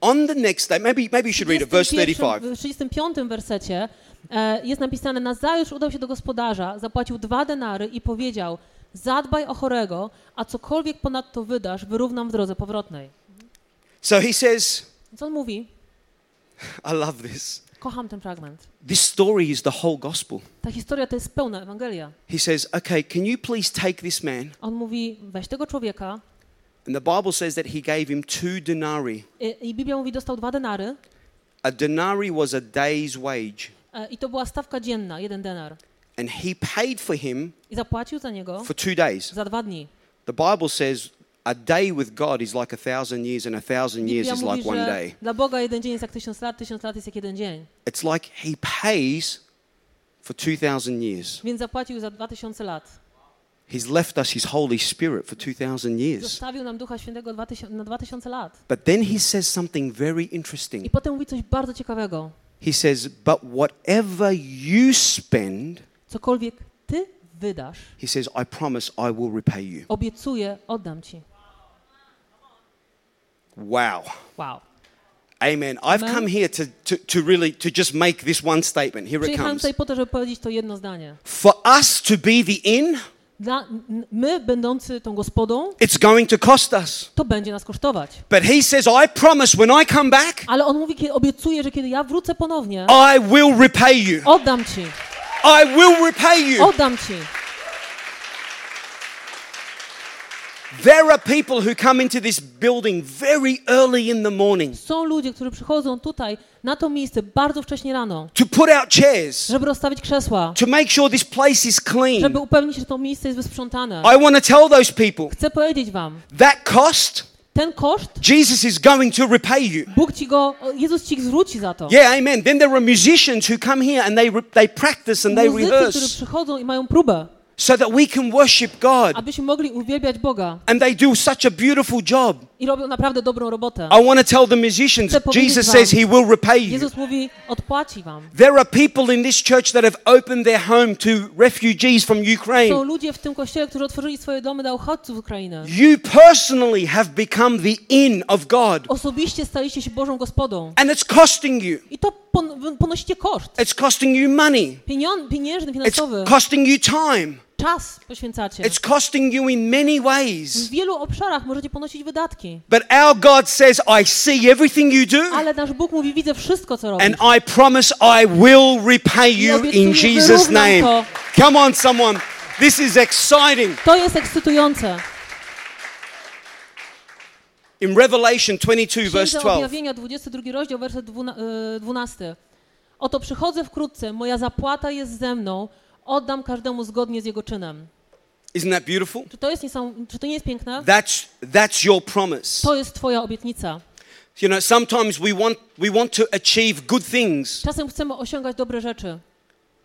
[0.00, 2.42] on the next day, maybe, maybe you should read it, verse 35.
[2.42, 3.88] W 35 wersecie
[4.30, 8.58] e, jest napisane, Nazajusz udał się do gospodarza, zapłacił dwa denary i powiedział,
[8.92, 13.10] zadbaj o chorego, a cokolwiek ponadto wydasz, wyrównam w drodze powrotnej.
[14.00, 15.68] So he says, Co on mówi?
[16.84, 17.62] I love this.
[17.78, 18.66] Kocham ten fragment.
[18.88, 20.40] This story is the whole gospel.
[20.62, 22.12] Ta historia to jest pełna Ewangelia.
[22.28, 24.50] He says, okay, can you please take this man?
[24.60, 26.20] On mówi, weź tego człowieka
[26.86, 29.24] And the Bible says that he gave him two denarii.
[29.40, 30.96] i, i Biblia mówi, dostał dwa denary
[31.62, 33.70] A denarii was a day's wage.
[33.92, 35.76] e, i to była stawka dzienna, jeden denar.
[36.18, 39.32] And he paid for him I zapłacił za niego for two days.
[39.32, 39.86] za dwa dni.
[40.26, 41.10] The Bible says
[41.44, 44.68] a day with God is like a thousand years, and a thousand years is like
[44.68, 45.14] one day.
[45.22, 47.66] dla Boga jeden dzień jest jak tysiąc lat, tysiąc lat jest jak jeden dzień.
[47.90, 48.50] It's like he
[48.82, 49.40] pays
[50.22, 51.40] for 2,000 years.
[51.44, 53.00] Więc zapłacił za dwa tysiące lat.
[53.68, 56.22] He's left us his Holy Spirit for 2,000 years.
[56.22, 57.32] Zostawił nam Ducha Świętego
[57.70, 58.58] na dwa tysiące lat.
[58.68, 60.84] But then he says something very interesting.
[60.84, 62.30] I potem mówi coś bardzo ciekawego.
[62.60, 66.54] He says, But whatever you spend, Cokolwiek
[66.86, 67.06] ty
[67.40, 69.84] wydasz, he says, I promise I will repay you.
[69.88, 71.20] obiecuję, oddam ci.
[73.56, 74.02] Wow.
[74.36, 74.60] Wow.
[75.40, 75.78] Amen.
[75.82, 76.14] I've Amen.
[76.14, 79.08] come here to, to, to really to just make this one statement.
[79.08, 79.62] Here it comes.
[79.62, 81.16] tutaj po to, żeby powiedzieć to jedno zdanie.
[81.24, 82.98] For us to be the inn,
[83.40, 83.64] Dla,
[84.12, 87.10] my, będący tą gospodą, it's going to cost us.
[87.14, 88.10] to będzie nas kosztować.
[88.30, 91.70] But he says, I promise when I come back, Ale on mówi, kiedy obiecuję, że
[91.70, 94.20] kiedy ja wrócę ponownie, I will repay you.
[94.24, 94.80] oddam ci,
[95.44, 96.64] I will repay you.
[96.68, 97.14] oddam ci.
[100.86, 105.32] There are people who come into this building very early in the morning Są ludzie,
[105.34, 110.00] którzy przychodzą tutaj na to miejsce bardzo wcześnie rano, to put out chairs, żeby rozstawić
[110.00, 112.20] krzesła, to make sure this place is clean.
[112.20, 114.02] żeby upewnić się, że to miejsce jest wysprzątane.
[114.16, 118.78] I want to tell those people Chcę powiedzieć wam, that cost, ten koszt, Jesus is
[118.78, 119.84] going to repay you.
[119.96, 121.88] Bóg ci go, Jezus ci zwróci za to.
[121.90, 122.42] Yeah, amen.
[122.42, 125.84] Then there are musicians who come here and they, they practice and they Muzycy, którzy
[125.84, 129.12] rehearse przychodzą i mają próbę, so that we can worship God.
[129.14, 132.36] abyśmy mogli uwielbiać Boga And they do such a beautiful job.
[132.58, 133.88] i robią naprawdę dobrą robotę.
[134.00, 136.72] I want to tell the musicians, Jesus says he will repay you.
[136.72, 138.22] Jezus mówi, odpłaci wam.
[138.36, 142.40] There are people in this church that have opened their home to refugees from Są
[142.42, 142.84] Ukraine.
[142.84, 145.64] ludzie w tym kościele, którzy otworzyli swoje domy dla uchodźców z Ukrainy.
[145.68, 148.82] You personally have become the inn of God.
[148.88, 150.72] Osobiście staliście się Bożą gospodą.
[150.76, 151.78] And it's costing you.
[151.90, 152.12] I to
[152.78, 153.52] ponosicie koszt.
[153.58, 154.78] It's costing you money.
[154.86, 156.16] Pieniądz, pieniężny, finansowy.
[156.16, 157.45] It's costing you time.
[157.56, 158.62] Czas poświęcacie.
[158.62, 160.68] It's costing you in many W ways.
[160.68, 162.60] wielu obszarach możecie ponosić wydatki.
[162.68, 166.78] But our God says, I see everything you do, Ale nasz Bóg mówi, widzę wszystko,
[166.78, 167.06] co robisz.
[167.06, 170.80] and I promise I will repay you in Jesus' name.
[170.80, 171.04] to.
[171.42, 172.20] Come on, someone.
[172.58, 173.80] This is exciting.
[173.84, 174.96] To jest ekscytujące.
[177.80, 181.34] In Revelation 22, verse Księga 12, Objawienia, 22 rozdział, werset dwuna-
[181.76, 182.36] y, 12.
[182.98, 185.68] Oto przychodzę wkrótce, moja zapłata jest ze mną,
[186.06, 187.86] oddam każdemu zgodnie z jego czynem.
[188.54, 189.22] isn't that beautiful?
[189.30, 190.82] Czy to, jest niesam, czy to nie jest piękne?
[190.82, 192.62] That's, that's your promise.
[192.62, 193.80] To jest twoja obietnica.
[194.42, 198.80] You know, sometimes we want, we want to achieve good things, Czasem chcemy osiągać dobre
[198.80, 199.18] rzeczy,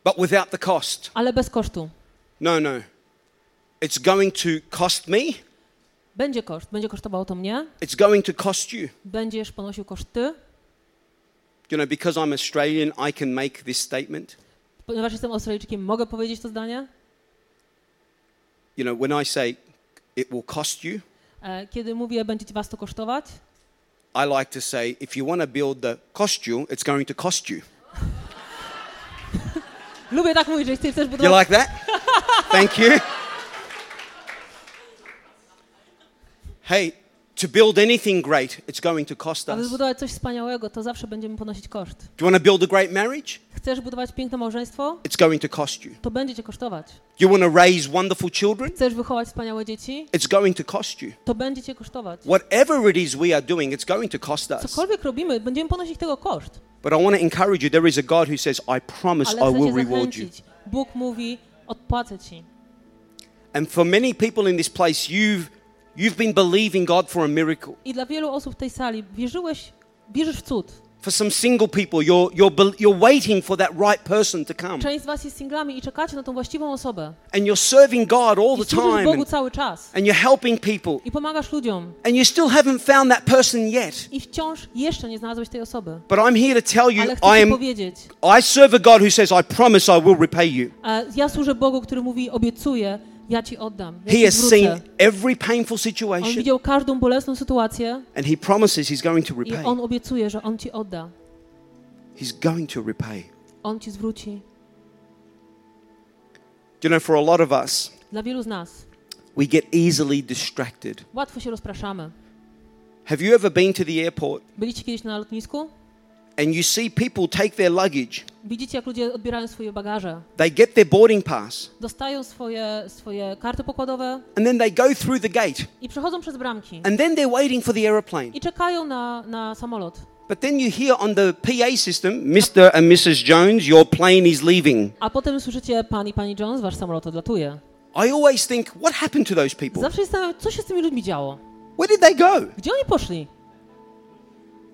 [0.05, 1.11] but without the cost.
[1.13, 1.89] ale bez kosztu.
[2.41, 2.69] No, no.
[3.81, 5.17] It's going to cost me,
[6.15, 8.89] Będzie koszt, będzie kosztowało to mnie, it's going to cost you.
[9.05, 10.33] będziesz ponosił koszt ty,
[11.71, 14.37] You know, because I'm Australian, I can make this statement.
[14.91, 16.87] Ponieważ jestem Australijczykiem, mogę powiedzieć to zdanie.
[18.77, 19.55] You know, when I say
[20.15, 20.99] it will cost you,
[21.41, 23.25] E, Kiedy mówię, będzie was to kosztować,
[24.15, 27.49] I like to say if you want to build the costume, it's going to cost
[27.49, 27.61] you.
[30.11, 31.49] lubię tak mówić, że jeśli chcesz You budować...
[31.49, 31.69] like that?
[32.51, 32.89] Thank you.
[36.63, 36.91] Hey,
[37.41, 39.65] To build anything great, it's going to cost Aby us.
[39.65, 42.09] Do zbudować coś wspaniałego, to zawsze będziemy ponosić koszt.
[42.19, 43.39] you want to build a great marriage?
[43.51, 44.97] Chcesz budować piękne małżeństwo?
[45.03, 45.91] It's going to cost you.
[46.01, 46.87] To będzie cię kosztować.
[47.19, 48.71] You want to raise wonderful children?
[48.71, 50.07] Chcesz wychować wspaniałe dzieci?
[50.11, 51.11] It's going to cost you.
[51.25, 52.19] To będzie cię kosztować.
[52.21, 54.61] Whatever it is we are doing, it's going to cost us.
[54.61, 56.59] Cokolwiek robimy, będziemy ponosić tego koszt.
[56.83, 59.53] But I want to encourage you there is a God who says, I promise I
[59.53, 60.29] will reward you.
[60.65, 62.43] Bóg mówi, odpłacę ci.
[63.53, 65.60] And for many people in this place, you've,
[65.97, 67.73] you've been believing God for a miracle.
[67.85, 69.73] I dla wielu osób w tej sali wierzyłeś,
[70.13, 70.71] wierzysz w cud.
[71.03, 74.79] For some single people, you're, you're, you're waiting for that right person to come.
[74.79, 77.13] Część z was jest singlami i czekacie na tą właściwą osobę.
[77.33, 79.03] And you're serving God all the time.
[79.03, 79.91] Bogu And, cały czas.
[79.95, 80.97] and you're helping people.
[81.05, 81.93] I pomagasz ludziom.
[82.03, 84.07] And you still haven't found that person yet.
[84.11, 85.99] I wciąż jeszcze nie znalazłeś tej osoby.
[86.09, 87.03] But I'm here to tell you,
[87.37, 87.95] I am powiedzieć,
[88.39, 90.69] I serve a God who says, I promise I will repay you.
[90.83, 92.99] a ja służę Bogu, który mówi, obiecuję,
[93.31, 93.99] ja ci oddam.
[94.05, 98.89] Ja He has seen every painful On situation widział każdą bolesną sytuację and he promises
[98.89, 99.65] he's going to i repay.
[99.65, 101.09] on obiecuje, że on ci odda.
[102.17, 103.23] He's going to repay.
[103.63, 104.41] On ci zwróci.
[106.83, 108.85] You know, for a lot of us, Dla wielu z nas
[109.37, 111.03] we get easily distracted.
[111.13, 112.09] łatwo się rozpraszamy.
[113.05, 115.69] Have you ever been to the airport Byliście kiedyś na lotnisku?
[116.41, 120.21] And you see people take their luggage, Widzicie, jak ludzie odbierają swoje bagaże.
[120.37, 125.21] they get their boarding pass, Dostają swoje, swoje karty pokładowe and then they go through
[125.21, 126.81] the gate, i przechodzą przez bramki.
[126.83, 128.27] and then they're waiting for the aeroplane.
[128.33, 129.99] I czekają na, na samolot.
[130.29, 132.69] But then you hear on the PA system, Mr.
[132.73, 133.23] and Mrs.
[133.29, 134.91] Jones, your plane is leaving.
[134.99, 137.57] A potem słyszycie, pan i pani Jones, wasz samolot odlatuje.
[137.95, 139.81] I always think, what happened to those people?
[139.81, 141.37] Zawsze zastanawiam, co się z tymi ludźmi działo.
[141.79, 142.47] Where did they go?
[142.57, 143.27] Gdzie oni poszli?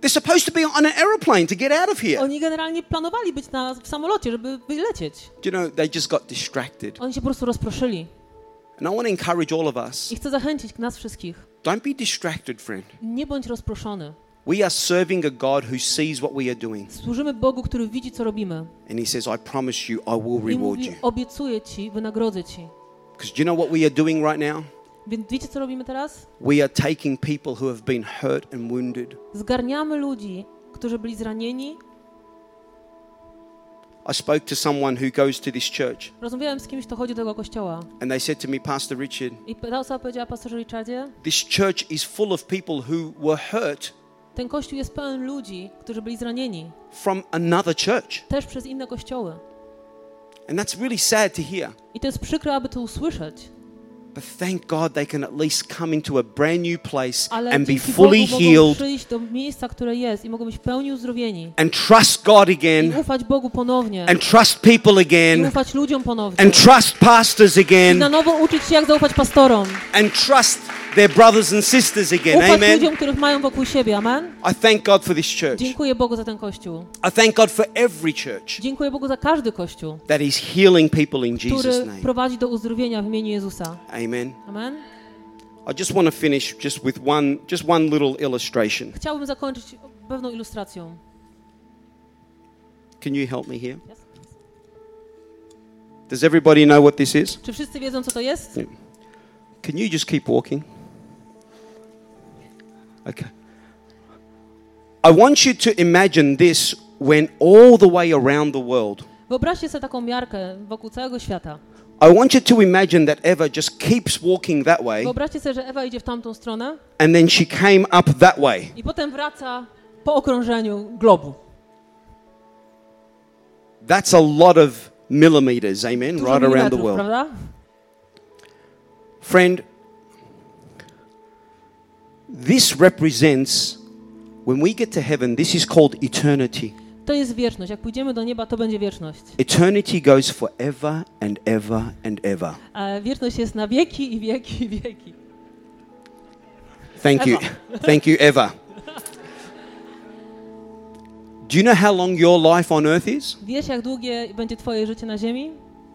[0.07, 2.19] They're supposed to be on an aeroplane to get out of here.
[2.21, 5.31] Oni generalnie planowali być na, w samolocie, żeby wylecieć.
[5.43, 7.01] Do you know, they just got distracted.
[7.01, 8.07] Oni się po prostu rozproszyli.
[8.79, 11.47] And I want to encourage all of us I chcę zachęcić nas wszystkich.
[11.63, 12.85] don't be distracted, friend.
[13.01, 14.13] Nie bądź rozproszony.
[14.47, 16.91] We are serving a God who sees what we are doing.
[16.91, 18.65] Służymy Bogu, który widzi, co robimy.
[18.89, 20.93] And He says, I promise you, I will I reward mówi, you.
[21.01, 22.67] obiecuję ci, wynagrodzę ci.
[23.17, 24.63] Because do you know what we are doing right now?
[25.07, 26.27] Więc wiecie, co robimy teraz?
[26.41, 29.15] We are taking people who have been hurt and wounded.
[29.33, 31.77] Zgarniamy ludzi, którzy byli zranieni.
[34.11, 37.21] I spoke to someone who goes to this church, Rozmawiałem z kimś, kto chodzi do
[37.21, 37.79] tego kościoła.
[38.01, 41.91] and they said to me, Pastor Richard, I ta osoba powiedziała, pastorze Richardzie, this church
[41.91, 43.93] is full of people who were hurt
[44.35, 46.71] ten kościół jest pełen ludzi, którzy byli zranieni.
[46.91, 48.27] from another church.
[48.27, 49.33] Też przez inne kościoły.
[50.49, 51.71] And that's really sad to hear.
[51.93, 53.49] I to jest przykre, aby to usłyszeć.
[54.17, 57.67] But thank God they can at least come into a brand new place Ale and
[57.67, 60.91] be fully Bogu mogą healed przyjść do miejsca, które jest i mogą być w pełni
[60.91, 61.51] uzdrowieni.
[61.57, 64.05] and trust God I again ufać Bogu ponownie.
[64.09, 66.39] and trust people I again ufać ludziom ponownie.
[66.45, 69.67] and trust pastors I again na nowo uczyć się, jak zaufać pastorom.
[69.93, 70.59] and trust
[70.97, 72.37] their brothers and sisters again.
[72.37, 72.79] Ufać Amen.
[72.79, 73.97] ludziom, których mają wokół siebie.
[73.97, 74.35] Amen.
[74.51, 75.59] I thank God for this church.
[75.59, 76.85] Dziękuję Bogu za ten kościół.
[77.09, 81.27] I thank God for every church Dziękuję Bogu za każdy kościół, that is healing people
[81.27, 82.01] in Jesus' który name.
[82.01, 83.77] prowadzi do uzdrowienia w imieniu Jezusa.
[83.89, 84.33] Amen.
[84.47, 84.75] Amen.
[85.67, 88.91] I just want to finish just with one just one little illustration.
[88.95, 89.65] Chciałbym zakończyć
[90.09, 90.97] pewną ilustracją.
[92.99, 93.77] Can you help me here?
[96.09, 97.41] Does everybody know what this is?
[97.41, 98.59] Czy wszyscy wiedzą, co to jest?
[99.61, 100.76] Can you just keep walking?
[103.09, 103.27] Okay.
[105.03, 109.03] I want you to imagine this when all the way around the world.
[109.29, 111.59] Wyobraźcie sobie taką miarkę wokół całego świata.
[112.01, 115.67] I want you to imagine that Eva just keeps walking that way Wyobraźcie sobie, że
[115.67, 118.71] Ewa idzie w tamtą stronę and then she came up that way.
[118.75, 119.65] i potem wraca
[120.03, 121.33] po okrążeniu globu.
[123.87, 126.95] That's a lot of millimeters, amen, Dużo right around the world.
[126.95, 127.25] prawda?
[129.21, 129.61] Friend,
[132.29, 133.77] this represents
[134.45, 136.73] when we get to heaven, this is called eternity.
[137.05, 137.69] To jest wieczność.
[137.69, 139.21] Jak pójdziemy do nieba, to będzie wieczność.
[139.37, 142.53] Eternity goes forever and ever and ever.
[142.73, 145.13] A wieczność jest na wieki i wieki i wieki.
[147.03, 147.37] Thank you.
[147.81, 148.51] Thank you, Eva.
[151.49, 153.37] Do you know how long your life on earth is?
[153.43, 155.51] Wiesz, jak długie będzie twoje życie na ziemi?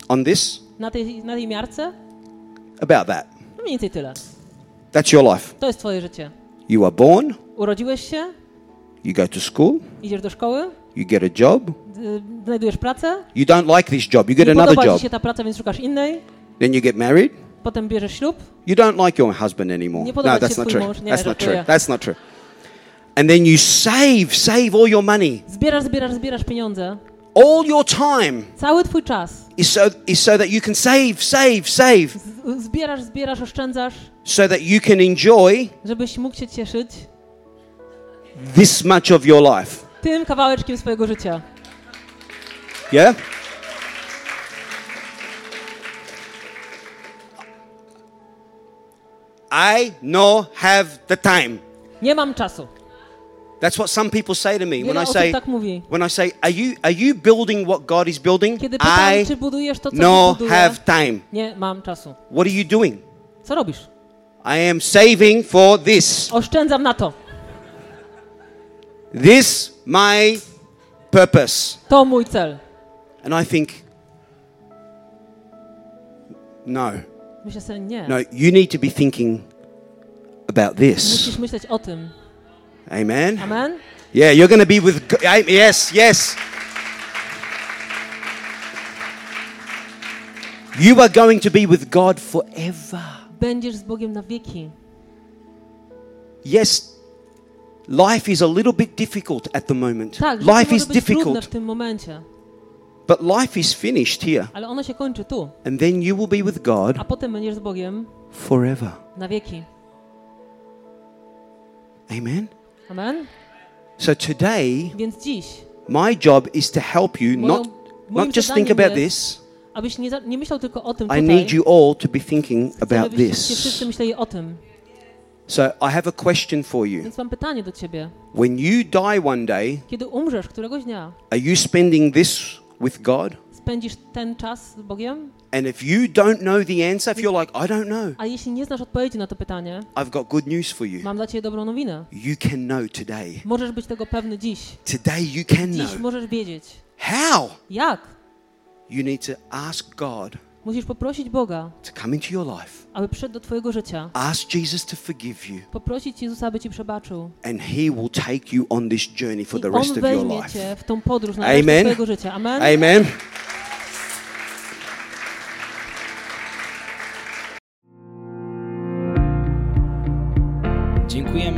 [0.09, 0.61] On this?
[0.79, 1.93] Na tej, na tej miarce?
[2.81, 3.27] About that.
[3.57, 4.15] No mniej więcej tyle.
[4.93, 5.55] That's your life.
[5.59, 6.31] To jest twoje życie.
[6.69, 8.25] You are born, Urodziłeś się,
[9.05, 11.69] you go to school, idziesz do szkoły, you get a job.
[11.69, 11.73] y,
[12.45, 14.97] znajdujesz pracę, You don't like this job, you get nie another podoba job.
[14.97, 16.21] ci się ta praca, więc szukasz innej,
[16.61, 17.33] Then you get married.
[17.63, 20.05] potem bierzesz ślub, You don't like your husband anymore.
[20.05, 20.87] Nie No, podoba ci that's się not twój true.
[20.89, 21.01] mąż.
[21.03, 21.65] Nie, That's not true.
[21.67, 22.15] That's not true.
[23.15, 25.43] And then you save, save all your money.
[25.49, 26.97] zbierasz, zbierasz, zbierasz pieniądze.
[27.35, 31.63] All your time Cały twój czas is so, is so that you can save, save,
[31.71, 32.09] save,
[32.59, 33.95] Zbierasz, zbierasz, oszczędzasz,
[34.25, 36.91] so that you can enjoy żebyś mógł się cieszyć
[38.55, 39.77] this much of your life.
[40.03, 41.41] tym kawałeczkiem swojego życia.
[42.93, 43.17] Yeah?
[49.53, 51.59] I no have the time.
[52.03, 52.69] Nie mam czasu.
[53.63, 55.83] That's what some people say to me when I say tak mówi.
[55.89, 58.59] when I say are you are you building what God is building?
[58.59, 61.21] Kiedy pytam, I czy budujesz to, co no buduje, have time.
[61.33, 62.15] nie mam czasu.
[62.31, 62.99] What are you doing?
[63.45, 63.89] Co robisz?
[64.45, 66.33] I am saving for this.
[66.33, 67.13] Oszczędzam na to.
[69.23, 70.41] This my
[71.11, 71.79] purpose.
[71.89, 72.59] To mój cel.
[73.25, 73.69] And I think
[76.67, 76.93] no.
[77.45, 78.09] Myślę sobie, nie.
[78.09, 79.41] No, you need to be thinking
[80.49, 81.13] about this.
[81.13, 82.22] Musisz myśleć o tym.
[82.93, 83.39] Amen.
[83.43, 83.79] Amen?
[84.15, 86.37] Yeah, you're going to be with G- I- yes, yes.
[90.81, 93.03] You are going to be with God forever.
[93.41, 94.71] Będziesz z Bogiem na wieki.
[96.45, 96.97] Yes,
[97.89, 100.17] life is a little bit difficult at the moment.
[100.19, 102.23] Tak, life is może być trudne difficult, w tym momencie,
[103.09, 104.47] but life is finished here.
[104.53, 107.55] ale ono się kończy tu, And then you will be with God a potem będziesz
[107.55, 108.91] z Bogiem forever.
[109.17, 109.63] na wieki.
[112.11, 112.47] Amen.
[112.91, 113.27] Amen?
[113.99, 115.47] So today, Więc dziś,
[115.89, 117.69] my job is to help you Moją- not
[118.11, 119.41] not just think about jest, this.
[119.75, 122.73] abyś nie, nie myślał tylko o tym I tutaj, need you all to be thinking
[122.83, 123.87] about abyście wszyscy this.
[123.89, 124.57] myśleli o tym.
[125.47, 127.03] So I have a question for you.
[127.03, 128.11] Więc mam pytanie do ciebie.
[128.35, 132.41] When you die one day, Kiedy umrzesz któregoś dnia, are you spending this
[132.81, 133.33] with God?
[133.53, 135.33] spędzisz ten czas z Bogiem?
[135.53, 138.53] And if you don't know the answer, if you're like, I don't know, A jeśli
[138.53, 141.01] nie znasz odpowiedzi na to pytanie, I've got good news for you.
[141.03, 142.05] mam dla ciebie dobrą nowinę.
[142.13, 143.41] You can know today.
[143.45, 144.61] Możesz być tego pewny dziś.
[144.93, 146.01] Today you can Dziś know.
[146.01, 146.65] możesz wiedzieć.
[146.99, 147.49] How?
[147.71, 148.01] Jak?
[148.91, 150.33] You need to ask God
[150.65, 152.87] Musisz poprosić Boga, to come into your life.
[152.95, 154.11] aby przyszedł do twojego życia.
[154.13, 157.31] Ask Jesus to forgive you, Poprosić Jezusa, aby ci przebaczył.
[157.45, 160.05] and He will take you on this journey for I the On rest of your
[160.07, 160.51] weźmie life.
[160.51, 161.65] cię w tą podróż na Amen.
[161.67, 162.33] resztę twojego życia.
[162.33, 162.63] Amen?
[162.63, 163.05] Amen.